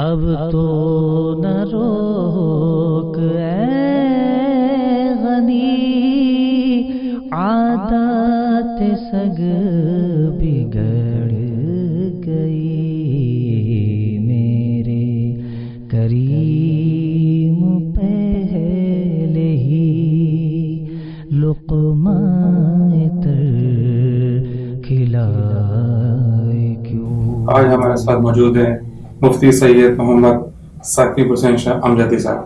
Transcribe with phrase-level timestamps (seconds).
[0.00, 0.20] اب
[0.50, 3.54] تو نہ روک اے
[5.22, 5.78] غنی،
[7.32, 9.40] عادت سگ
[10.40, 11.30] بگڑ
[12.26, 15.06] گئی میرے
[15.90, 17.56] کریم
[17.94, 19.86] پہلے ہی،
[21.30, 22.18] لقمہ
[23.22, 28.87] تر کھلائے کیوں؟ آج ہمارے ساتھ موجود ہیں
[29.20, 30.36] مفتی سید محمد
[30.84, 32.42] ثاقب حسین شاہ امجدی صاحب۔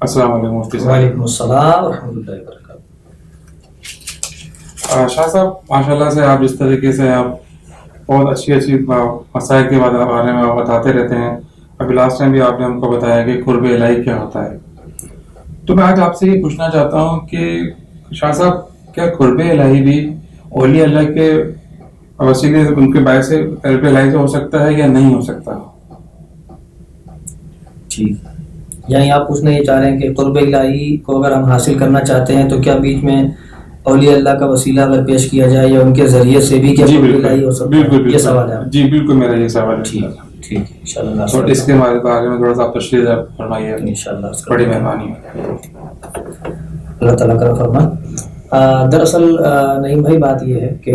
[0.00, 2.80] السلام علیکم مفتی صاحب۔ وعلیکم السلام ورحمۃ اللہ وبرکاتہ۔
[5.08, 7.26] شاہ صاحب ماشاء اللہ سے آپ جس طریقے سے آپ
[8.06, 8.78] بہت اچھی اچھی
[9.34, 11.36] مسائل کے بارے میں آپ بتاتے رہتے ہیں
[11.78, 14.56] ابھی لاسٹ ٹائم بھی آپ نے ہم کو بتایا کہ قرب الہی کیا ہوتا ہے۔
[15.66, 17.60] تو میں آج آپ سے یہ پوچھنا چاہتا ہوں کہ
[18.12, 18.54] شاہ صاحب
[18.94, 19.98] کیا قرب الہی بھی
[20.48, 21.28] اولیاء اللہ کے
[22.18, 23.28] وسیلے ان کے باعث
[23.62, 25.52] قرب الہی سے ہو سکتا ہے یا نہیں ہو سکتا؟
[27.96, 28.16] ٹھیک
[28.88, 32.00] یعنی آپ پوچھنا یہ چاہ رہے ہیں کہ قرب الہی کو اگر ہم حاصل کرنا
[32.00, 33.22] چاہتے ہیں تو کیا بیچ میں
[33.82, 36.86] اولیاء اللہ کا وسیلہ اگر پیش کیا جائے یا ان کے ذریعے سے بھی کیا
[36.86, 39.48] جی قرب الہی ہو بالکل سکتا بالکل یہ بالکل۔ سوال ہے۔ جی بالکل میرا یہ
[39.48, 40.04] سوال ہے۔ ٹھیک
[40.42, 43.04] ٹھیک ان شاء اللہ اس کے بارے میں تھوڑا سا آپ تشریح
[43.36, 45.12] فرمائیے۔ ان شاء اللہ بڑی مہربانی۔
[47.00, 47.80] اللہ تعالیٰ کا فرما۔
[48.92, 49.24] دراصل
[49.82, 50.94] نعیم بھائی بات یہ ہے کہ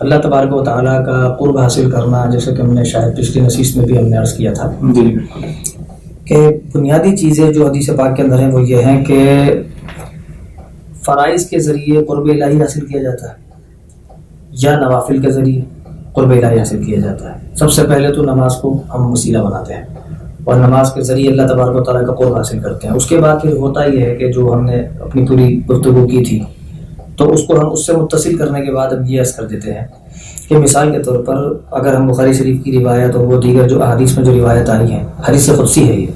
[0.00, 3.76] اللہ تبارک و تعالیٰ کا قرب حاصل کرنا جیسے کہ ہم نے شاید پچھلی نصیص
[3.76, 5.69] میں بھی ہم نے عرض کیا تھا۔ جی۔ بالکل
[6.30, 6.36] کہ
[6.74, 9.18] بنیادی چیزیں جو حدیث پاک کے اندر ہیں وہ یہ ہیں کہ
[11.04, 13.34] فرائض کے ذریعے قرب الہی حاصل کیا جاتا ہے
[14.50, 15.62] یا نوافل کے ذریعے
[16.12, 19.74] قرب الہی حاصل کیا جاتا ہے۔ سب سے پہلے تو نماز کو ہم وسیلہ بناتے
[19.74, 19.84] ہیں
[20.44, 23.18] اور نماز کے ذریعے اللہ تبارک و تعالیٰ کا قرب حاصل کرتے ہیں۔ اس کے
[23.18, 26.40] بعد پھر ہوتا یہ ہے کہ جو ہم نے اپنی پوری گفتگو کی تھی،
[27.16, 29.74] تو اس کو ہم اس سے متصل کرنے کے بعد ہم یہ عرض کر دیتے
[29.74, 29.86] ہیں
[30.48, 33.82] کہ مثال کے طور پر اگر ہم بخاری شریف کی روایت اور وہ دیگر جو
[33.82, 36.06] احادیث میں جو روایت آئی ہیں، حدیث خدسی ہے یہ۔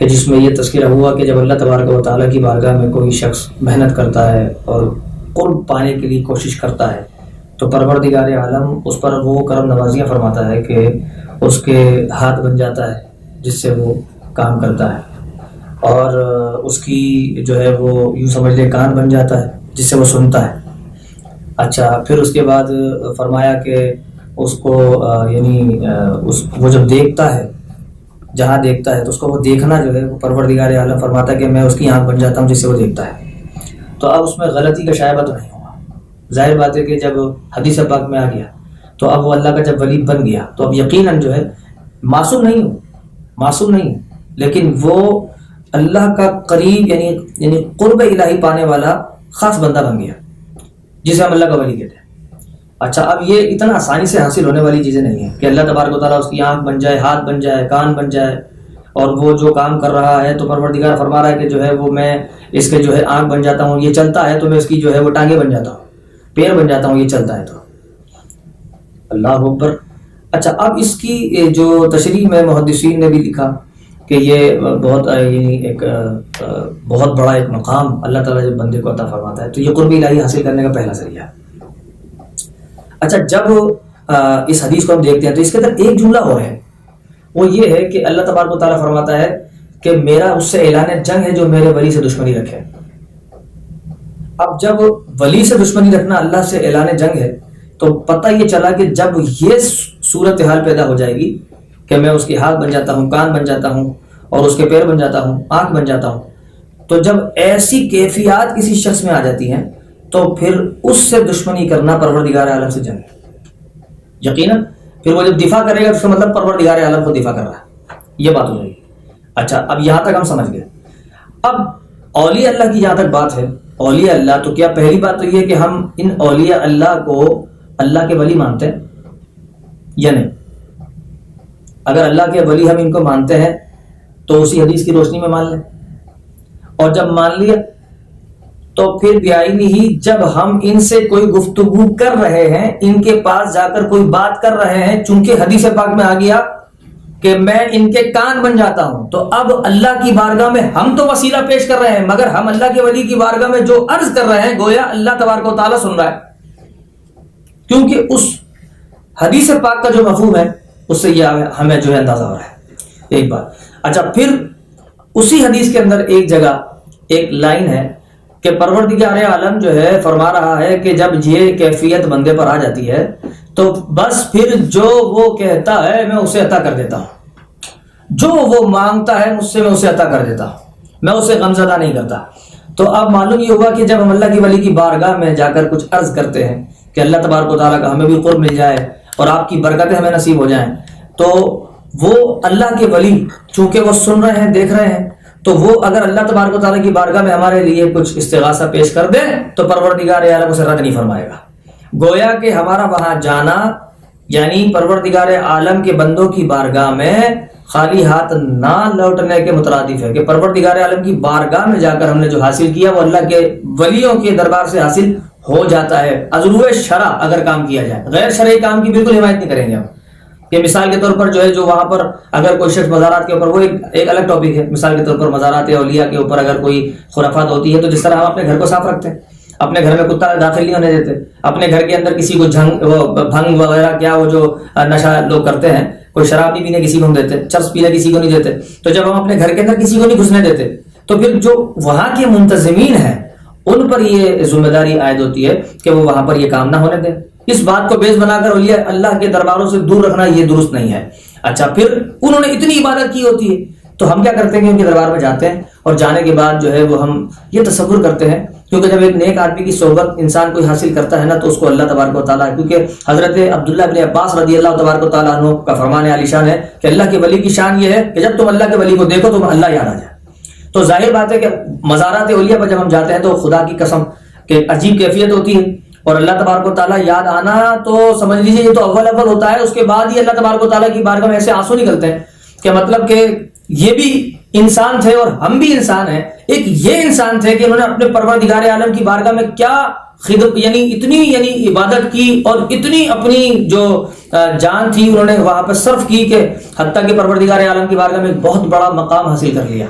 [0.00, 2.92] کہ جس میں یہ تذکرہ ہوا کہ جب اللہ تبارک و تعالیٰ کی بارگاہ میں
[2.92, 4.82] کوئی شخص محنت کرتا ہے اور
[5.34, 7.02] قرب پانے کے لیے کوشش کرتا ہے،
[7.58, 10.88] تو پروردگار عالم اس پر وہ کرم نوازیاں فرماتا ہے کہ
[11.40, 13.00] اس کے ہاتھ بن جاتا ہے
[13.40, 13.94] جس سے وہ
[14.32, 15.00] کام کرتا ہے۔
[15.80, 16.12] اور
[16.64, 17.00] اس کی
[17.46, 20.58] جو ہے وہ یوں سمجھ لے کان بن جاتا ہے جس سے وہ سنتا ہے۔
[21.56, 22.64] اچھا پھر اس کے بعد
[23.16, 23.92] فرمایا کہ
[24.36, 24.74] اس کو
[25.30, 25.78] یعنی
[26.22, 27.48] اس وہ جب دیکھتا ہے
[28.34, 31.38] جہاں دیکھتا ہے تو اس کو وہ دیکھنا جو ہے وہ پروردگار عالم فرماتا ہے
[31.38, 33.30] کہ میں اس کی آنکھ بن جاتا ہوں جس سے وہ دیکھتا ہے۔
[33.98, 35.78] تو اب اس میں غلطی کا شائبہ تو نہیں ہوگا
[36.32, 37.12] ظاہر بات ہے کہ جب
[37.56, 38.44] حدیث پاک میں آ گیا
[38.98, 41.48] تو اب وہ اللہ کا جب ولی بن گیا تو اب یقیناً جو ہے
[42.02, 42.76] معصوم نہیں ہوں۔
[43.36, 44.00] معصوم نہیں ہوں۔
[44.36, 45.26] لیکن وہ
[45.72, 50.14] اللہ کا قریب یعنی یعنی قرب الہی پانے والا خاص بندہ بن گیا،
[51.02, 51.99] جسے ہم اللہ کا ولی کہتے ہیں۔
[52.80, 55.96] اچھا اب یہ اتنا آسانی سے حاصل ہونے والی چیزیں نہیں ہیں کہ اللہ تبارک
[55.96, 58.36] و تعالیٰ اس کی آنکھ بن جائے، ہاتھ بن جائے، کان بن جائے،
[58.92, 61.74] اور وہ جو کام کر رہا ہے تو پروردگار فرما رہا ہے کہ جو ہے
[61.74, 62.16] وہ میں
[62.52, 64.80] اس کے جو ہے آنکھ بن جاتا ہوں، یہ چلتا ہے تو میں اس کی
[64.80, 65.84] جو ہے وہ ٹانگیں بن جاتا ہوں،
[66.34, 67.58] پیر بن جاتا ہوں، یہ چلتا ہے تو۔
[69.10, 69.74] اللہ اکبر۔
[70.32, 73.50] اچھا اب اس کی جو تشریح میں محدثین نے بھی لکھا
[74.08, 75.82] کہ یہ بہت یعنی ایک،
[76.88, 80.04] بہت بڑا ایک مقام اللہ تعالیٰ جب بندے کو عطا فرماتا ہے، تو یہ قربی
[80.04, 81.38] الہی حاصل کرنے کا پہلا ذریعہ ہے۔
[83.00, 83.44] اچھا جب
[84.48, 86.58] اس حدیث کو ہم دیکھتے ہیں تو اس کے اندر ایک جملہ اور ہے۔
[87.34, 89.28] وہ یہ ہے کہ اللہ تبارک و تعالیٰ فرماتا ہے
[89.82, 92.58] کہ میرا اس سے اعلان جنگ ہے جو میرے ولی سے دشمنی رکھے۔
[94.38, 94.80] اب جب
[95.20, 97.34] ولی سے دشمنی رکھنا اللہ سے اعلان جنگ ہے،
[97.78, 99.58] تو پتہ یہ چلا کہ جب یہ
[100.02, 101.36] صورت حال پیدا ہو جائے گی
[101.88, 103.92] کہ میں اس کی ہاتھ بن جاتا ہوں، کان بن جاتا ہوں
[104.28, 106.22] اور اس کے پیر بن جاتا ہوں، آنکھ بن جاتا ہوں،
[106.88, 109.62] تو جب ایسی کیفیات کسی شخص میں آ جاتی ہیں
[110.12, 112.98] تو پھر اس سے دشمنی کرنا پروردگار عالم سے جنگ.
[112.98, 113.18] ہے
[114.20, 114.64] یقیناً
[115.02, 117.42] پھر وہ جب دفاع کرے گا تو اس کا مطلب پروردگار عالم کو دفاع کر
[117.42, 117.98] رہا ہے.
[118.18, 118.74] یہ بات ہو جائے گی.
[119.34, 120.64] اچھا اب یہاں تک ہم سمجھ گئے.
[121.42, 121.54] اب
[122.12, 123.46] اولیاء اللہ کی جہاں تک بات ہے.
[123.76, 127.46] اولیاء اللہ تو کیا پہلی بات تو یہ ہے کہ ہم ان اولیاء اللہ کو
[127.78, 128.78] اللہ کے ولی مانتے ہیں
[129.96, 130.30] یا نہیں؟
[131.84, 133.52] اگر اللہ کے ولی ہم ان کو مانتے ہیں
[134.26, 135.60] تو اسی حدیث کی روشنی میں مان لیں.
[136.76, 137.54] اور جب مان لیا
[138.80, 143.20] تو پھر بیائی ہی جب ہم ان سے کوئی گفتگو کر رہے ہیں، ان کے
[143.20, 146.40] پاس جا کر کوئی بات کر رہے ہیں، چونکہ حدیث پاک میں آ گیا
[147.22, 150.96] کہ میں ان کے کان بن جاتا ہوں۔ تو اب اللہ کی بارگاہ میں ہم
[150.96, 153.86] تو وسیلہ پیش کر رہے ہیں، مگر ہم اللہ کے ولی کی بارگاہ میں جو
[153.90, 156.16] عرض کر رہے ہیں، گویا اللہ تبارک و تعالیٰ سن رہا ہے۔
[157.68, 158.40] کیونکہ اس
[159.22, 160.50] حدیث پاک کا جو مفہوم ہے،
[160.88, 161.24] اس سے یہ
[161.58, 162.56] ہمیں جو ہے اندازہ ہو رہا ہے۔
[163.08, 163.44] ایک بات۔
[163.82, 164.46] اچھا پھر
[165.14, 166.62] اسی حدیث کے اندر ایک جگہ،
[167.08, 167.99] ایک لائن ہے۔
[168.40, 172.56] کہ پروردگار عالم جو ہے فرما رہا ہے کہ جب یہ کیفیت بندے پر آ
[172.56, 173.12] جاتی ہے،
[173.54, 177.04] تو بس پھر جو وہ کہتا ہے میں اسے عطا کر دیتا ہوں۔
[178.10, 180.58] جو وہ مانگتا ہے مجھ سے میں اسے عطا کر دیتا ہوں۔
[181.02, 182.16] میں اسے غمزدہ نہیں کرتا۔
[182.76, 185.52] تو اب معلوم یہ ہوا کہ جب ہم اللہ کی ولی کی بارگاہ میں جا
[185.52, 186.64] کر کچھ عرض کرتے ہیں
[186.94, 188.76] کہ اللہ تبارک و تعالیٰ کا ہمیں بھی قرب مل جائے
[189.16, 190.74] اور آپ کی برکتیں ہمیں نصیب ہو جائیں،
[191.16, 191.26] تو
[192.02, 195.10] وہ اللہ کے ولی چونکہ وہ سن رہے ہیں، دیکھ رہے ہیں
[195.44, 198.92] تو وہ اگر اللہ تبارک و تعالیٰ کی بارگاہ میں ہمارے لیے کچھ استغاثہ پیش
[198.92, 201.36] کر دیں تو پروردگار عالم اسے رد نہیں فرمائے گا۔
[202.06, 203.72] گویا کہ ہمارا وہاں جانا
[204.28, 207.20] یعنی پروردگار عالم کے بندوں کی بارگاہ میں
[207.66, 212.08] خالی ہاتھ نہ لوٹنے کے مترادف ہے کہ پروردگار عالم کی بارگاہ میں جا کر
[212.08, 215.14] ہم نے جو حاصل کیا وہ اللہ کے ولیوں کے دربار سے حاصل
[215.48, 219.36] ہو جاتا ہے۔ عزلو شرع اگر کام کیا جائے، غیر شرعی کام کی بالکل حمایت
[219.36, 219.82] نہیں کریں گے ہم۔
[220.50, 223.32] کہ مثال کے طور پر جو ہے، جو وہاں پر اگر کوئی شخص مزارات کے
[223.32, 226.38] اوپر، وہ ایک ایک الگ ٹاپک ہے۔ مثال کے طور پر مزارات اولیاء کے اوپر
[226.38, 229.16] اگر کوئی خرافات ہوتی ہے، تو جس طرح ہم اپنے گھر کو صاف رکھتے ہیں،
[229.58, 231.12] اپنے گھر میں کتا داخل نہیں ہونے دیتے،
[231.42, 235.44] اپنے گھر کے اندر کسی کو جھنگ، وہ بھنگ وغیرہ کیا وہ جو نشہ لوگ
[235.44, 238.30] کرتے ہیں، کوئی شراب نہیں پینے کسی کو نہیں دیتے، چرس پینے کسی کو نہیں
[238.30, 238.52] دیتے۔
[238.84, 240.68] تو جب ہم اپنے گھر کے اندر کسی کو نہیں گھسنے دیتے،
[241.06, 243.18] تو پھر جو وہاں کے منتظمین ہیں،
[243.66, 246.76] ان پر یہ ذمہ داری عائد ہوتی ہے کہ وہ وہاں پر یہ کام نہ
[246.76, 247.14] ہونے دیں۔
[247.50, 250.72] اس بات کو بیس بنا کر اولیاء اللہ کے درباروں سے دور رکھنا یہ درست
[250.72, 251.08] نہیں ہے۔
[251.42, 254.70] اچھا پھر انہوں نے اتنی عبادت کی ہوتی ہے۔ تو ہم کیا کرتے ہیں کہ
[254.70, 257.60] ان کے دربار میں جاتے ہیں اور جانے کے بعد جو ہے وہ ہم یہ
[257.66, 261.24] تصور کرتے ہیں۔ کیونکہ جب ایک نیک آدمی کی صحبت انسان کوئی حاصل کرتا ہے
[261.24, 264.68] نا، تو اس کو اللہ تبارک و تعالیٰ، کیونکہ حضرت عبداللہ بن عباس رضی اللہ
[264.68, 267.82] تبارک و تعالیٰ عنہ کا فرمان علی شان ہے کہ اللہ کے ولی کی شان
[267.82, 270.20] یہ ہے کہ جب تم اللہ کے ولی کو دیکھو تو اللہ یاد آ جائے۔
[270.72, 271.48] تو ظاہر بات ہے کہ
[271.82, 274.02] مزارات اولیاء پر جب ہم جاتے ہیں تو خدا کی قسم
[274.46, 277.54] کہ عجیب کیفیت ہوتی ہے۔ اور اللہ تبارک و تعالیٰ یاد آنا
[277.84, 280.62] تو سمجھ لیجیے یہ تو اول اول ہوتا ہے، اس کے بعد ہی اللہ تبارک
[280.62, 282.18] و تعالیٰ کی بارگاہ میں ایسے آنسو نکلتے ہیں
[282.62, 283.24] کہ مطلب کہ
[283.68, 284.10] یہ بھی
[284.60, 288.06] انسان تھے اور ہم بھی انسان ہیں۔ ایک یہ انسان تھے کہ انہوں نے اپنے
[288.12, 289.74] پروردگار عالم کی بارگاہ میں کیا
[290.20, 293.84] خدمت یعنی اتنی یعنی عبادت کی اور اتنی اپنی جو
[294.60, 296.46] جان تھی، انہوں نے وہاں پہ صرف کی کہ
[296.78, 299.86] حتیٰ کہ پروردگار عالم کی بارگاہ میں ایک بہت بڑا مقام حاصل کر لیا۔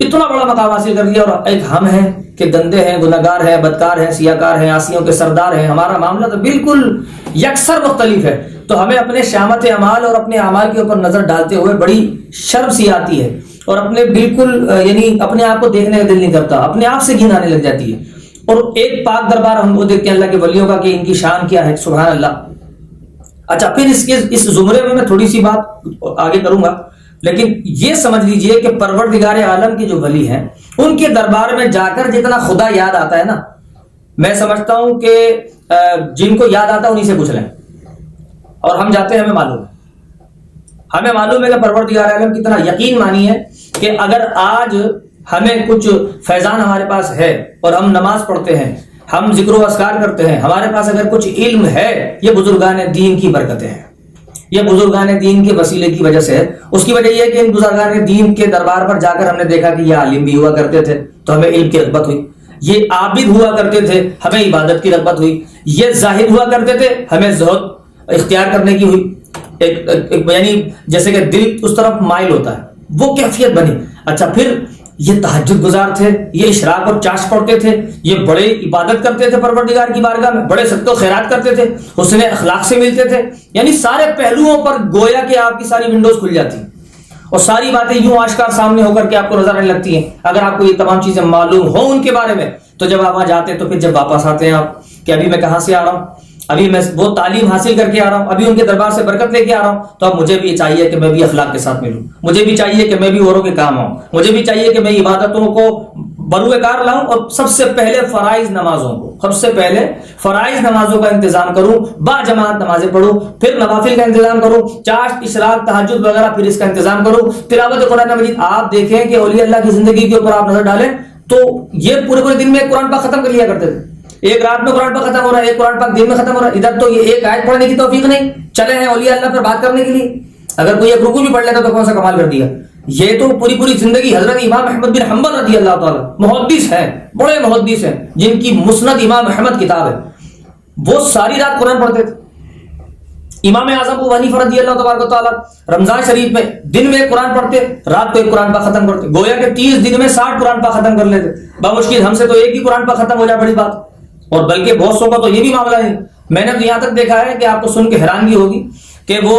[0.00, 3.56] اتنا بڑا مقام حاصل کر لیا اور ایک ہم ہیں کہ گندے ہیں گناگار ہیں،
[3.56, 7.04] بدکار ہیں، سیاکار ہیں، آسیوں کے سردار ہیں۔ ہمارا معاملہ تو بالکل
[7.34, 11.56] یکسر مختلف ہے۔ تو ہمیں اپنے شامت اعمال اور اپنے اعمال کے اوپر نظر ڈالتے
[11.56, 16.02] ہوئے بڑی شرم سی آتی ہے اور اپنے بالکل یعنی اپنے آپ کو دیکھنے کا
[16.08, 17.98] دل نہیں کرتا، اپنے آپ سے گھن آنے لگ جاتی ہے۔
[18.46, 21.14] اور ایک پاک دربار ہم کو دیکھتے ہیں اللہ کے ولیوں کا کہ ان کی
[21.14, 22.26] شان کیا ہے، سبحان اللہ۔
[23.48, 26.82] اچھا پھر اس کے، اس زمرے میں میں تھوڑی سی بات آگے کروں گا۔
[27.22, 30.48] لیکن یہ سمجھ لیجیے کہ پروردگار عالم کے جو ولی ہیں،
[30.78, 33.40] ان کے دربار میں جا کر جتنا خدا یاد آتا ہے نا،
[34.18, 35.40] میں سمجھتا ہوں کہ
[36.16, 37.44] جن کو یاد آتا ہے انہیں سے پوچھ لیں۔
[38.60, 39.78] اور ہم جاتے ہیں، ہمیں معلوم ہے۔
[40.94, 43.44] ہمیں معلوم ہے کہ پروردگار عالم کتنا یقین مانی ہے
[43.80, 44.76] کہ اگر آج
[45.32, 45.88] ہمیں کچھ
[46.26, 48.76] فیضان ہمارے پاس ہے اور ہم نماز پڑھتے ہیں،
[49.12, 53.20] ہم ذکر و اسکار کرتے ہیں، ہمارے پاس اگر کچھ علم ہے، یہ بزرگان دین
[53.20, 53.87] کی برکتیں ہیں۔
[54.50, 57.38] یہ بزرگان دین کے وسیلے کی وجہ سے۔ ہے اس کی وجہ یہ ہے کہ
[57.38, 60.36] ان بزرگان دین کے دربار پر جا کر ہم نے دیکھا کہ یہ عالم بھی
[60.36, 62.26] ہوا کرتے تھے تو ہمیں علم کی رغبت ہوئی۔
[62.60, 66.88] یہ عابد ہوا کرتے تھے ہمیں عبادت کی رغبت ہوئی۔ یہ ظاہر ہوا کرتے تھے
[67.12, 67.62] ہمیں زہد
[68.08, 69.14] اختیار کرنے کی ہوئی۔
[69.58, 73.72] ایک, ایک یعنی جیسے کہ دل اس طرف مائل ہوتا ہے۔ وہ کیفیت بنی۔
[74.04, 74.54] اچھا پھر
[74.98, 79.36] یہ تحجد گزار تھے، یہ اشراق اور چاش پڑھتے تھے، یہ بڑے عبادت کرتے تھے
[79.36, 81.64] پروردگار کی بارگاہ میں، بڑے سخت و خیرات کرتے تھے،
[82.02, 83.22] حسن اخلاق سے ملتے تھے۔
[83.52, 86.58] یعنی سارے پہلوؤں پر گویا کہ آپ کی ساری ونڈوز کھل جاتی۔
[87.30, 90.10] اور ساری باتیں یوں آشکار سامنے ہو کر کے آپ کو نظر آنے لگتی ہیں۔
[90.22, 93.14] اگر آپ کو یہ تمام چیزیں معلوم ہوں ان کے بارے میں، تو جب آپ
[93.14, 94.66] وہاں جاتے ہیں تو پھر جب واپس آتے ہیں آپ،
[95.06, 96.06] کہ ابھی میں کہاں سے آ رہا ہوں؟
[96.48, 99.02] ابھی میں وہ تعلیم حاصل کر کے آ رہا ہوں، ابھی ان کے دربار سے
[99.02, 101.52] برکت لے کے آ رہا ہوں، تو اب مجھے بھی چاہیے کہ میں بھی اخلاق
[101.52, 104.44] کے ساتھ ملوں۔ مجھے بھی چاہیے کہ میں بھی اوروں کے کام آؤں۔ مجھے بھی
[104.44, 109.16] چاہیے کہ میں عبادتوں کو بروئے کار لاؤں اور سب سے پہلے فرائض نمازوں کو،
[109.22, 114.02] سب سے پہلے فرائض نمازوں کا انتظام کروں، با جماعت نمازیں پڑھوں، پھر نوافل کا
[114.02, 118.72] انتظام کروں چاشت اشراق تحجد وغیرہ، پھر اس کا انتظام کروں۔ تلاوت قرآن مجید، آپ
[118.72, 120.88] دیکھیں کہ اولیاء اللہ کی زندگی کے اوپر آپ نظر ڈالیں
[121.30, 121.36] تو
[121.72, 124.72] یہ پورے پورے دن میں قرآن پاک ختم کر لیا کرتے تھے۔ ایک رات میں
[124.72, 126.52] قرآن پاک ختم ہو رہا ہے، ایک قرآن پاک دن میں ختم ہو رہا ہے۔
[126.52, 129.62] ادھر تو یہ ایک آیت پڑھنے کی توفیق نہیں، چلے ہیں اولیاء اللہ پر بات
[129.62, 130.18] کرنے کے لیے۔
[130.56, 132.46] اگر کوئی ایک رکو بھی پڑھ لیتا تو کون سا کمال کر دیا؟
[132.86, 137.00] یہ تو پوری پوری زندگی حضرت امام احمد بن حنبل رضی اللہ تعالیٰ، محدث ہیں،
[137.14, 139.94] بڑے محدث ہیں، جن کی مسند امام احمد کتاب ہے۔
[140.86, 142.28] وہ ساری رات قرآن پڑھتے تھے۔
[143.48, 145.32] امام اعظم ابو حنیفہ رضی اللہ تبارک تعالیٰ
[145.68, 149.08] رمضان شریف میں دن میں ایک قرآن پڑھتے، رات کو ایک قرآن پاک ختم کرتے۔
[149.08, 151.28] گویا کہ تیس دن میں ساٹھ قرآن پاک ختم کر لیتے۔
[151.60, 153.97] بمشکل ہم سے تو ایک ہی قرآن پاک ختم ہو جائے، بڑی بات۔
[154.28, 155.94] اور بلکہ بہت سو کا تو یہ بھی معاملہ ہے۔
[156.30, 158.62] میں نے تو یہاں تک دیکھا ہے کہ آپ کو سن کے حیرانگی ہوگی
[159.06, 159.38] کہ وہ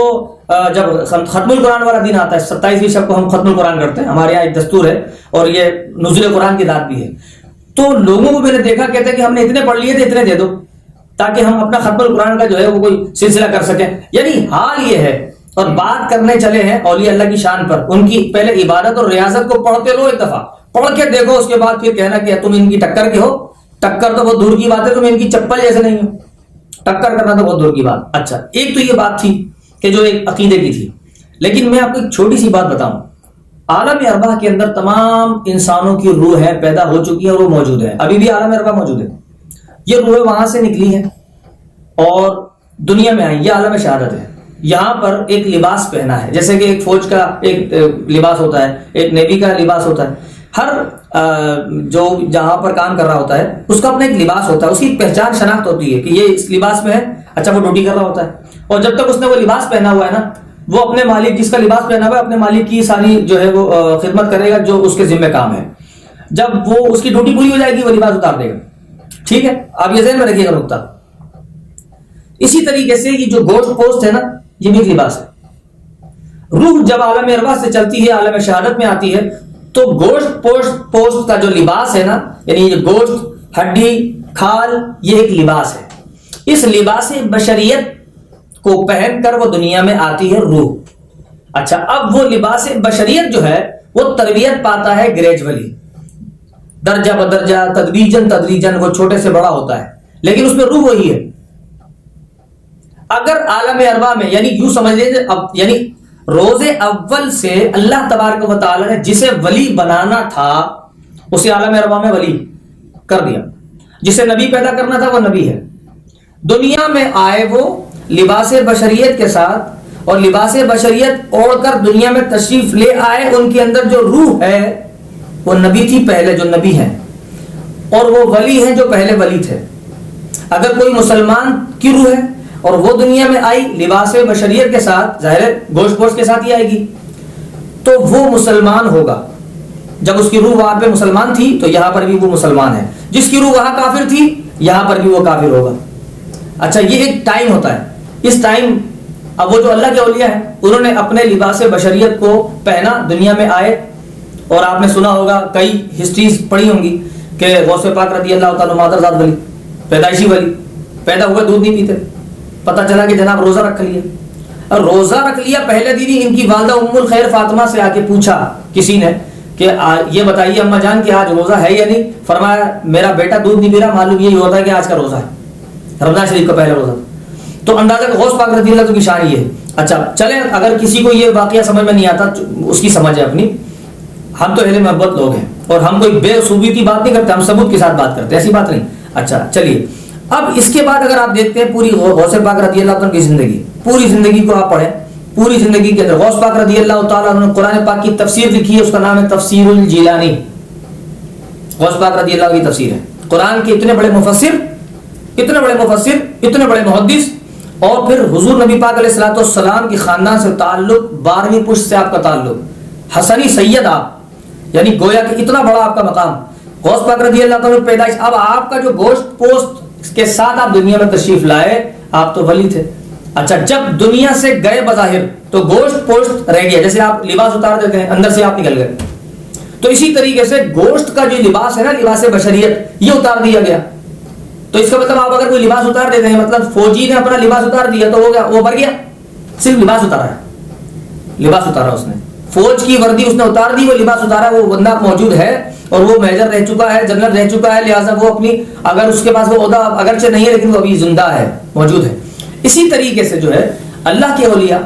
[0.75, 4.08] جب ختم القرآن والا دن آتا ہے، ستائیسویں شب کو ہم ختم القرآن کرتے ہیں،
[4.08, 5.63] ہمارے یہاں ایک دستور ہے اور یہ
[5.98, 7.10] نزول قرآن کی داد بھی ہے۔
[7.75, 10.03] تو لوگوں کو میں نے دیکھا، کہتے ہیں کہ ہم نے اتنے پڑھ لیے تھے
[10.03, 10.48] اتنے دے دو،
[11.17, 14.91] تاکہ ہم اپنا ختم القرآن کا جو ہے وہ کوئی سلسلہ کر سکیں۔ یعنی حال
[14.91, 15.13] یہ ہے،
[15.55, 19.10] اور بات کرنے چلے ہیں اولیاء اللہ کی شان پر۔ ان کی پہلے عبادت اور
[19.10, 20.43] ریاضت کو پڑھتے لو ایک دفعہ،
[20.74, 23.38] پڑھ کے دیکھو، اس کے بعد پھر کہنا کہ تم ان کی ٹکر کے ہو۔
[23.80, 26.18] ٹکر تو بہت دور کی بات ہے، تم ان کی چپل جیسے نہیں ہو۔
[26.84, 29.50] ٹکر کرنا تو بہت دور کی بات۔ اچھا ایک تو یہ بات تھی
[29.82, 30.88] کہ جو ایک عقیدے کی تھی۔
[31.40, 33.02] لیکن میں آپ کو ایک چھوٹی سی بات بتاؤں۔
[33.68, 37.50] عالم اربا کے اندر تمام انسانوں کی روح ہے، پیدا ہو چکی ہے اور وہ
[37.50, 39.08] موجود ہے۔ ابھی بھی عالم اربا موجود ہے۔
[39.86, 41.02] یہ روح وہاں سے نکلی ہے
[41.96, 44.28] اور دنیا میں آئی یہ عالم شہادت ہے۔
[44.60, 47.74] یہاں پر ایک لباس پہنا ہے۔ جیسے کہ ایک فوج کا ایک
[48.10, 50.14] لباس ہوتا ہے، ایک نیوی کا لباس ہوتا ہے۔
[50.58, 50.68] ہر
[51.89, 54.72] جو جہاں پر کام کر رہا ہوتا ہے، اس کا اپنا ایک لباس ہوتا ہے،
[54.72, 57.86] اس کی پہچان شناخت ہوتی ہے کہ یہ اس لباس میں ہے اچھا وہ ڈیوٹی
[57.86, 58.32] کر رہا ہوتا ہے۔
[58.68, 60.29] اور جب تک اس نے وہ لباس پہنا ہوا ہے نا،
[60.68, 63.51] وہ اپنے مالک، جس کا لباس پہنا ہوا ہے، اپنے مالک کی ساری جو ہے
[63.51, 65.70] وہ خدمت کرے گا، جو اس کے ذمہ کام ہے۔
[66.32, 68.58] جب وہ اس کی ڈیوٹی پوری ہو جائے گی، وہ لباس اتار دے گا۔
[69.27, 70.96] ٹھیک ہے؟ آپ یہ ذہن میں رکھیے گا نقطہ
[72.39, 74.20] اسی طریقے سے یہ جو گوشت پوسٹ ہے نا،
[74.60, 75.25] یہ بھی ایک لباس ہے۔
[76.51, 79.29] روح جب عالم اروا سے چلتی ہے، عالم شہادت میں آتی ہے
[79.80, 83.26] تو گوشت پوسٹ پوسٹ کا جو لباس ہے نا یعنی یہ گوشت،
[83.60, 84.70] ہڈی، کھال،
[85.02, 85.88] یہ ایک لباس ہے۔
[86.46, 87.80] اس لباس بشریت
[88.62, 90.76] کو پہن کر وہ دنیا میں آتی ہے روح۔
[91.54, 95.76] اچھا اب وہ لباس بشریت جو ہے، وہ تربیت پاتا ہے گریجولی۔
[96.86, 101.14] درجہ بدرجہ تدریجن تدریجن، وہ چھوٹے سے بڑا ہوتا ہے۔ لیکن اس میں روح وہی
[101.14, 101.30] ہے۔
[103.10, 108.50] اگر عالم اربا میں یعنی یوں سمجھ لیجیے اب یعنی روز اول سے اللہ تبارک
[108.50, 110.78] و تعالی نے جسے ولی بنانا تھا
[111.32, 112.46] اسے عالم اربا میں ولی
[113.06, 113.40] کر دیا۔
[114.02, 115.64] جسے نبی پیدا کرنا تھا، وہ نبی ہے۔
[116.42, 122.22] دنیا میں آئے وہ لباس بشریت کے ساتھ، اور لباس بشریت اوڑھ کر دنیا میں
[122.38, 124.88] تشریف لے آئے۔ ان کے اندر جو روح ہے،
[125.46, 126.98] وہ نبی تھی پہلے جو نبی ہے۔
[127.90, 129.66] اور وہ ولی ہیں جو پہلے ولی تھے۔
[130.50, 135.22] اگر کوئی مسلمان کی روح ہے اور وہ دنیا میں آئی لباس بشریت کے ساتھ،
[135.22, 136.86] ظاہر گوشت پوش کے ساتھ ہی آئے گی۔
[137.84, 139.28] تو وہ مسلمان ہوگا۔
[140.01, 142.86] جب اس کی روح وہاں پہ مسلمان تھی، تو یہاں پر بھی وہ مسلمان ہے۔
[143.10, 145.72] جس کی روح وہاں کافر تھی، یہاں پر بھی وہ کافر ہوگا۔
[146.60, 147.88] اچھا یہ ایک ٹائم ہوتا ہے۔
[148.22, 148.78] اس ٹائم
[149.38, 153.34] اب وہ جو اللہ کے اولیاء ہیں، انہوں نے اپنے لباس بشریت کو پہنا، دنیا
[153.38, 153.86] میں آئے۔
[154.48, 157.04] اور آپ نے سنا ہوگا، کئی ہسٹریز پڑھی ہوں گی
[157.38, 159.36] کہ غوث پاک رضی اللہ تعالیٰ مادر ذات ولی،
[159.89, 160.54] پیدائشی ولی،
[161.06, 162.19] پیدا ہوئے، دودھ نہیں پیتے۔
[162.63, 164.01] پتہ چلا کہ جناب روزہ رکھ لیا۔
[164.78, 168.01] روزہ رکھ لیا پہلے دن ہی ان کی والدہ ام الخیر فاطمہ سے آ کے
[168.08, 169.12] پوچھا کسی نے
[169.58, 169.70] کہ
[170.12, 173.74] یہ بتائیے اما جان کہ آج روزہ ہے یا نہیں؟ فرمایا، میرا بیٹا دودھ نہیں
[173.74, 175.22] پی رہا، معلوم یہی ہوتا ہے کہ آج کا روزہ ہے۔
[176.01, 176.92] رمضان شریف کا پہلا روزہ۔
[177.66, 179.44] تو اندازہ غوث پاک رضی اللہ تو کی شان یہ ہے۔
[179.75, 183.24] اچھا چلے اگر کسی کو یہ واقعہ سمجھ میں نہیں آتا، اس کی سمجھ ہے
[183.24, 183.51] اپنی۔
[184.42, 187.32] ہم تو اہل محبت لوگ ہیں اور ہم کوئی بے صوبی کی بات نہیں کرتے،
[187.32, 189.86] ہم ثبوت کے ساتھ بات کرتے ایسی بات نہیں۔ اچھا چلیے۔
[190.30, 193.22] اب اس کے بعد اگر آپ دیکھتے ہیں پوری غوث پاک رضی اللہ عنہ کی
[193.22, 194.90] زندگی، پوری زندگی کو آپ پڑھیں،
[195.36, 198.76] پوری زندگی کے اندر غوث پاک رضی اللہ تعالیٰ عنہ قرآن پاک کی تفسیر لکھی
[198.76, 200.36] ہے، اس کا نام ہے تفسیر الجیلانی
[201.80, 204.56] غوث پاک رضی اللہ کی تفسیر ہے۔ قرآن کے اتنے بڑے مفسر،
[205.38, 207.30] اتنے بڑے مفسر، اتنے بڑے محدث،
[207.80, 211.96] اور پھر حضور نبی پاک علیہ السلاۃ والسلام کی خاندان سے تعلق، بارہویں پشت سے
[211.96, 216.34] آپ کا تعلق۔ حسنی سید آپ یعنی گویا کہ اتنا بڑا آپ کا مقام۔
[216.84, 220.60] غوث پاک رضی اللہ تعالیٰ پیدائش، اب آپ کا جو گوشت پوسٹ اس کے ساتھ
[220.60, 222.84] آپ دنیا میں تشریف لائے، آپ تو ولی تھے۔
[223.36, 225.20] اچھا جب دنیا سے گئے بظاہر
[225.51, 228.77] تو گوشت پوشت رہ گیا، جیسے آپ لباس اتار دیتے ہیں اندر سے آپ نکل
[228.77, 228.96] گئے۔
[229.82, 233.60] تو اسی طریقے سے گوشت کا جو لباس ہے نا، لباس بشریت، یہ اتار دیا
[233.60, 233.77] گیا۔
[234.72, 237.38] تو اس کا مطلب آپ اگر کوئی لباس اتار دیتے ہیں مطلب فوجی نے اپنا
[237.38, 238.89] لباس اتار دیا تو وہ گیا وہ بھر گیا۔
[239.60, 240.36] صرف لباس اتارا ہے۔
[241.39, 242.13] لباس اتارا اس نے۔
[242.53, 246.00] فوج کی وردی اس نے اتار دی، وہ لباس اتارا، وہ بندہ موجود ہے۔ اور
[246.00, 249.31] وہ میجر رہ چکا ہے جنرل رہ چکا ہے، لہٰذا وہ اپنی اگر اس کے
[249.31, 252.15] پاس وہ عہدہ اگرچہ نہیں ہے، لیکن وہ ابھی زندہ ہے، موجود ہے۔
[252.63, 253.72] اسی طریقے سے جو ہے،
[254.03, 254.77] اللہ کے اولیاء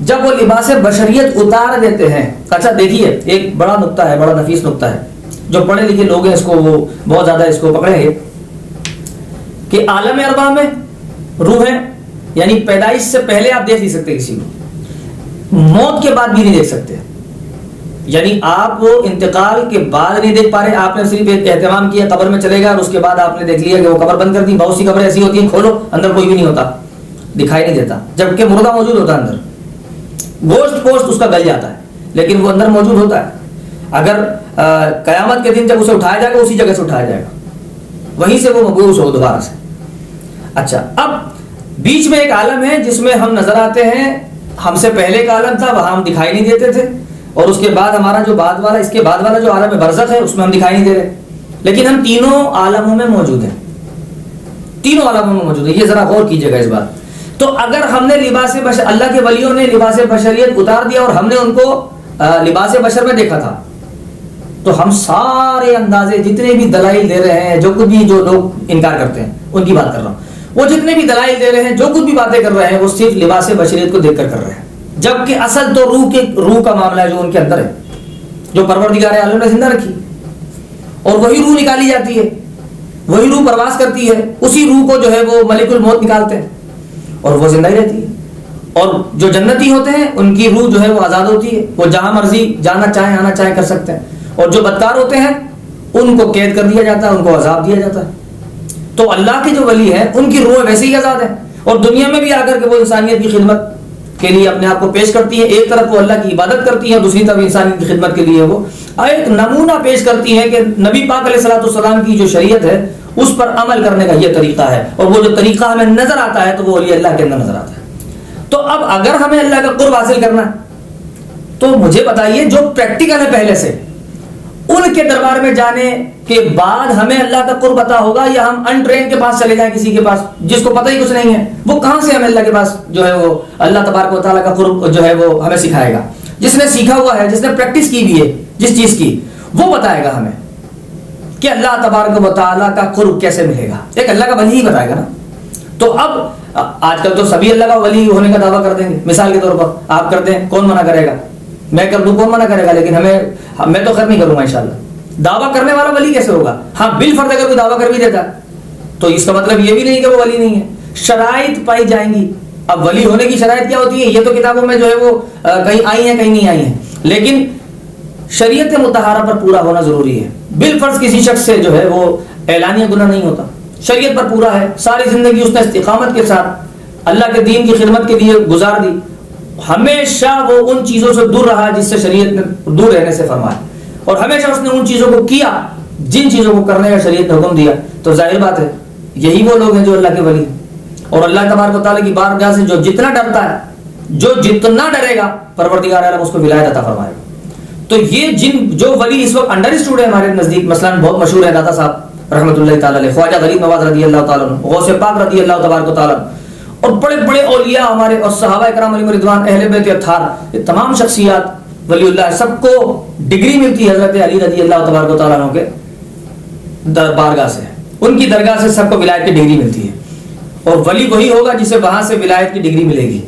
[0.00, 4.64] جب وہ لباس بشریت اتار دیتے ہیں اچھا دیکھیے، ایک بڑا نقطہ ہے، بڑا نفیس
[4.64, 4.98] نقطہ ہے۔
[5.48, 8.14] جو پڑھے لکھے لوگ ہیں، اس کو وہ بہت زیادہ اس کو پکڑیں گے
[9.70, 10.64] کہ عالم اربا میں
[11.42, 11.78] روح ہے
[12.34, 14.60] یعنی پیدائش سے پہلے آپ دیکھ نہیں سکتے کسی کو۔
[15.52, 16.96] موت کے بعد بھی نہیں دیکھ سکتے۔
[18.12, 21.90] یعنی آپ وہ انتقال کے بعد نہیں دیکھ پا رہے، آپ نے صرف ایک اہتمام
[21.90, 23.98] کیا، قبر میں چلے گا اور اس کے بعد آپ نے دیکھ لیا کہ وہ
[23.98, 26.46] قبر بند کر دی، بہت سی قبریں ایسی ہوتی ہیں، کھولو، اندر کوئی بھی نہیں
[26.46, 26.70] ہوتا،
[27.40, 29.36] دکھائی نہیں دیتا، جبکہ مردہ موجود ہوتا ہے اندر۔
[30.44, 31.76] گوشت پوشت اس کا گل جاتا ہے،
[32.14, 33.30] لیکن وہ اندر موجود ہوتا ہے۔
[33.92, 34.24] اگر
[35.04, 37.28] قیامت کے دن جب اسے اٹھایا جائے گا، اسی جگہ سے اٹھایا جائے گا۔
[38.16, 39.54] وہیں سے وہ مبوس ہو، دوبارہ سے۔
[40.54, 41.10] اچھا اب
[41.78, 44.16] بیچ میں ایک عالم ہے جس میں ہم نظر آتے ہیں،
[44.64, 46.88] ہم سے پہلے کا عالم تھا، وہاں ہم دکھائی نہیں دیتے تھے۔
[47.34, 50.10] اور اس کے بعد ہمارا جو بعد والا، اس کے بعد والا جو عالم برزخ
[50.10, 51.14] ہے، اس میں ہم دکھائی نہیں دے رہے۔
[51.62, 53.50] لیکن ہم تینوں عالموں میں موجود ہیں۔
[54.82, 57.00] تینوں عالموں میں موجود ہیں۔ یہ ذرا غور کیجیے گا اس بات۔
[57.38, 61.14] تو اگر ہم نے لباس بشر، اللہ کے ولیوں نے لباس بشریت اتار دیا اور
[61.14, 61.88] ہم نے ان کو
[62.20, 63.62] لباس بشر میں دیکھا تھا،
[64.64, 68.64] تو ہم سارے اندازے جتنے بھی دلائل دے رہے ہیں، جو کچھ بھی جو لوگ
[68.68, 70.18] انکار کرتے ہیں، ان کی بات کر رہا ہوں۔
[70.54, 72.88] وہ جتنے بھی دلائل دے رہے ہیں، جو کچھ بھی باتیں کر رہے ہیں، وہ
[72.88, 76.62] صرف لباس بشریت کو دیکھ کر کر رہے ہیں۔ جبکہ اصل تو روح کے روح
[76.62, 77.72] کا معاملہ ہے جو ان کے اندر ہے،
[78.54, 79.94] جو پروردگار عالم نے زندہ رکھی۔
[81.02, 82.28] اور وہی روح نکالی جاتی ہے،
[83.06, 86.48] وہی روح پرواز کرتی ہے، اسی روح کو جو ہے وہ ملک الموت نکالتے ہیں۔
[87.20, 88.06] اور وہ زندہ ہی رہتی ہے۔
[88.72, 91.86] اور جو جنتی ہوتے ہیں، ان کی روح جو ہے وہ آزاد ہوتی ہے۔ وہ
[91.86, 94.00] جہاں مرضی جانا چاہیں، آنا چاہیں کر سکتے ہیں۔
[94.34, 95.30] اور جو بدکار ہوتے ہیں،
[95.94, 98.10] ان کو قید کر دیا جاتا ہے، ان کو عذاب دیا جاتا ہے۔
[98.96, 101.28] تو اللہ کے جو ولی ہیں، ان کی روح ویسے ہی آزاد ہے۔
[101.64, 103.60] اور دنیا میں بھی آ کر کے وہ انسانیت کی خدمت
[104.20, 106.94] کے لیے اپنے آپ کو پیش کرتی ہے، ایک طرف وہ اللہ کی عبادت کرتی
[106.94, 108.64] ہے، دوسری طرف انسانی کی خدمت کے لیے وہ۔
[109.02, 112.92] ایک نمونہ پیش کرتی ہے کہ نبی پاک علیہ الصلوۃ والسلام کی جو شریعت ہے،
[113.16, 116.48] اس پر عمل کرنے کا یہ طریقہ ہے۔ اور وہ جو طریقہ ہمیں نظر آتا
[116.48, 117.80] ہے، تو وہ ولی اللہ کے اندر نظر آتا ہے۔
[118.50, 120.50] تو اب اگر ہمیں اللہ کا قرب حاصل کرنا ہے،
[121.58, 123.78] تو مجھے بتائیے جو پریکٹیکل ہے پہلے سے
[124.70, 128.64] ان کے دربار میں جانے کے بعد ہمیں اللہ کا قرب پتا ہوگا یا ہم
[128.70, 131.34] ان ٹرین کے پاس چلے جائیں کسی کے پاس، جس کو پتہ ہی کچھ نہیں
[131.34, 134.44] ہے۔ وہ کہاں سے ہمیں اللہ کے پاس جو ہے وہ، اللہ تبارک و تعالیٰ
[134.44, 136.00] کا قرب جو ہے وہ ہمیں سکھائے گا۔
[136.38, 139.20] جس نے سیکھا ہوا ہے، جس نے پریکٹس کی بھی ہے، جس چیز کی،
[139.54, 140.30] وہ بتائے گا ہمیں
[141.40, 144.62] کہ اللہ تبارک و تعالیٰ کا قرب کیسے ملے گا۔ ایک اللہ کا ولی ہی
[144.62, 145.02] بتائے گا نا۔
[145.78, 146.10] تو اب
[146.80, 149.40] آج کل تو سبھی اللہ کا ولی ہونے کا دعویٰ کر دیں گے۔ مثال کے
[149.40, 151.12] طور پر آپ کرتے ہیں، کون منع کرے گا؟
[151.72, 153.20] میں کر دوں، کون منع کرے گا؟ لیکن ہمیں
[153.66, 154.74] میں تو خیر نہیں کروں گا، انشاءاللہ۔
[155.22, 158.22] دعویٰ کرنے والا ولی کیسے ہوگا؟ ہاں بل فرد اگر کوئی دعویٰ کر بھی دیتا،
[158.98, 162.14] تو اس کا مطلب یہ بھی نہیں کہ وہ ولی نہیں ہے۔ شرائط پائی جائیں
[162.14, 162.32] گی۔
[162.66, 165.18] اب ولی ہونے کی شرائط کیا ہوتی ہے یہ تو کتابوں میں جو ہے وہ
[165.42, 167.46] کہیں آئی ہیں، کہیں نہیں آئی ہیں۔ لیکن
[168.30, 172.16] شریعت متحرہ پر پورا ہونا ضروری ہے۔ بال فرض کسی شخص سے جو ہے وہ
[172.48, 173.42] اعلانیہ گناہ نہیں ہوتا۔
[173.82, 176.66] شریعت پر پورا ہے۔ ساری زندگی اس نے استقامت کے ساتھ
[177.04, 178.88] اللہ کے دین کی خدمت کے لیے گزار دی۔
[179.68, 183.66] ہمیشہ وہ ان چیزوں سے دور رہا جس سے شریعت نے دور رہنے سے فرمایا۔
[184.04, 185.60] اور ہمیشہ اس نے ان چیزوں کو کیا،
[186.00, 188.70] جن چیزوں کو کرنے کا شریعت نے حکم دیا۔ تو ظاہر بات ہے،
[189.14, 190.58] یہی وہ لوگ ہیں جو اللہ کے ولی ہیں۔
[191.08, 193.58] اور اللہ تبارک و تعالیٰ کی بارگاہ سے جو جتنا ڈرتا ہے،
[194.10, 197.20] جو جتنا ڈرے گا، پروردگار عالم اس کو ولایت عطا فرمائے گا۔
[197.88, 201.44] تو یہ جن جو ولی اس وقت انڈر اسٹوڈ ہے، ہمارے نزدیک مثلا بہت مشہور
[201.44, 201.90] ہے دادا صاحب
[202.34, 205.88] رحمۃ اللہ تعالیٰ علیہ، خواجہ غریب نواز رضی اللہ تعالیٰ غوث پاک رضی اللہ تبارک
[205.88, 206.16] و تعالیٰ
[206.80, 210.94] اور بڑے بڑے اولیاء ہمارے اور صحابہ کرام علی رضوان اہل بیت اطہار، یہ تمام
[210.94, 215.40] شخصیات، ولی اللہ، سب کو ڈگری ملتی ہے حضرت علی رضی اللہ تبارک و تعالیٰ
[215.40, 215.64] عنہ کے
[216.94, 217.60] بارگاہ سے۔
[218.00, 219.92] ان کی درگاہ سے سب کو ولایت کی ڈگری ملتی ہے۔
[220.64, 223.26] اور ولی وہی ہوگا جسے وہاں سے ولایت کی ڈگری ملے گی۔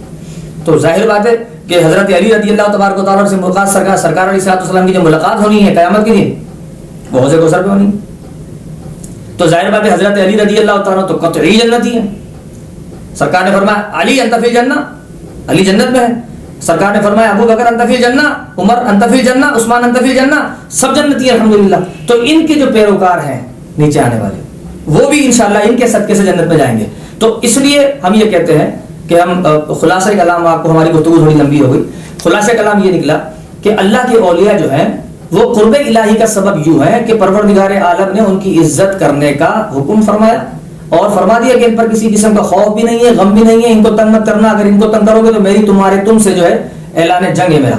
[0.65, 1.33] تو ظاہر بات ہے
[1.69, 4.87] کہ حضرت علی رضی اللہ تبارک و تعالیٰ سے ملاقات سرکار سرکار علیہ صلاحت السلام
[4.87, 6.35] کی جو ملاقات ہونی ہے، قیامت کے دن،
[7.13, 7.93] وہ حوض کوثر پہ ہونی۔ ہے۔
[9.37, 12.22] تو ظاہر بات ہے حضرت علی رضی اللہ تعالیٰ تو قطعی جنتی ہے
[13.15, 14.75] سرکار نے فرمایا، علی انتفی جنہ
[15.47, 16.07] علی جنت میں ہے۔
[16.61, 21.25] سرکار نے فرمایا، ابو بکر انتفی جنہ عمر انتفی جنہ عثمان انتفی جنہ سب جنتی
[21.25, 23.41] ہیں، الحمدللہ۔ تو ان کے جو پیروکار ہیں
[23.79, 24.43] نیچے آنے والے،
[24.87, 26.85] وہ بھی انشاءاللہ ان کے صدقے سے جنت میں جائیں گے۔
[27.19, 28.71] تو اس لیے ہم یہ کہتے ہیں
[29.09, 29.47] کہ ہم
[29.81, 31.83] خلاصہ کلام آپ کو ہماری گفتگو تھوڑی لمبی ہو گئی۔
[32.23, 33.19] خلاصہ کلام یہ نکلا
[33.63, 34.89] کہ اللہ کے اولیاء جو ہیں،
[35.31, 39.33] وہ قرب الہی کا سبب یوں ہے کہ پروردگار عالم نے ان کی عزت کرنے
[39.33, 40.45] کا حکم فرمایا۔
[40.99, 43.43] اور فرما دیا کہ ان پر کسی قسم کا خوف بھی نہیں ہے، غم بھی
[43.43, 45.67] نہیں ہے، ان کو تنگ مت کرنا۔ اگر ان کو تنگ کرو گے تو میری
[45.67, 47.77] تمہارے تم سے جو ہے اعلان جنگ ہے میرا۔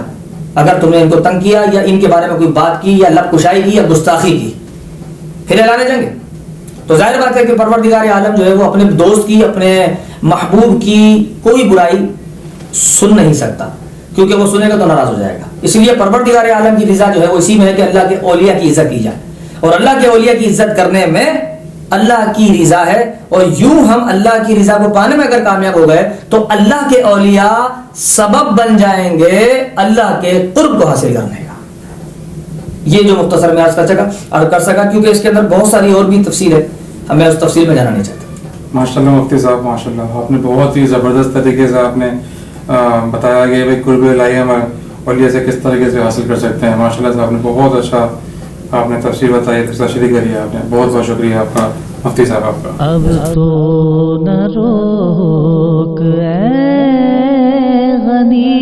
[0.56, 2.92] اگر تم نے ان کو تنگ کیا یا ان کے بارے میں کوئی بات کی
[2.92, 4.52] یا لب کشائی کی یا گستاخی کی،
[5.48, 6.14] پھر اعلان جنگ ہے۔
[6.88, 9.88] تو ظاہر بات ہے کہ پروردگار عالم جو ہے وہ اپنے دوست کی، اپنے
[10.22, 11.98] محبوب کی کوئی برائی
[12.74, 13.70] سن نہیں سکتا۔
[14.16, 17.06] کیونکہ وہ سنے گا تو ناراض ہو جائے گا۔ اس لیے پروردگار عالم کی رضا
[17.16, 19.18] جو ہے وہ اسی میں ہے کہ اللہ کے اولیاء کی عزت کی جائے۔
[19.60, 21.34] اور اللہ کے اولیاء کی عزت کرنے میں
[21.94, 25.76] اللہ کی رضا ہے اور یوں ہم اللہ کی رضا کو پانے میں اگر کامیاب
[25.76, 27.56] ہو گئے تو اللہ کے اولیاء
[27.96, 29.40] سبب بن جائیں گے
[29.76, 31.54] اللہ کے قرب کو حاصل کرنے کا۔
[32.86, 35.68] یہ جو مختصر میں آج کر سکا، اور کر سکا کیونکہ اس کے اندر بہت
[35.68, 36.66] ساری اور بھی تفصیل ہے۔
[37.10, 38.22] ہمیں اس تفصیل میں جانا نہیں چاہتا۔
[38.74, 42.10] ماشاء اللہ مفتی صاحب ماشاء اللہ آپ نے بہت ہی زبردست طریقے سے آپ نے
[43.12, 44.52] بتایا کہ بھائی قرب الہی ہم
[45.06, 47.76] اولیاء سے کس طریقے سے حاصل کر سکتے ہیں۔ ماشاء اللہ سے آپ نے بہت
[47.76, 48.08] اچھا
[48.74, 51.70] آپ نے تفسیر بتائی تشریح کری آپ نے۔ بہت بہت شکریہ آپ کا،
[52.06, 53.02] مفتی صاحب آپ کا۔ اب
[53.34, 58.60] تو نہ روک اے غنی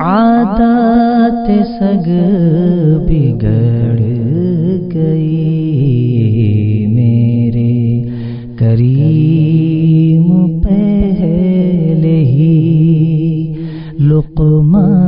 [0.00, 2.08] عادت سگ
[3.08, 3.98] بگڑ
[4.94, 8.02] گئی۔ میرے
[8.58, 13.54] کریم پہلے ہی
[14.00, 15.07] لقمہ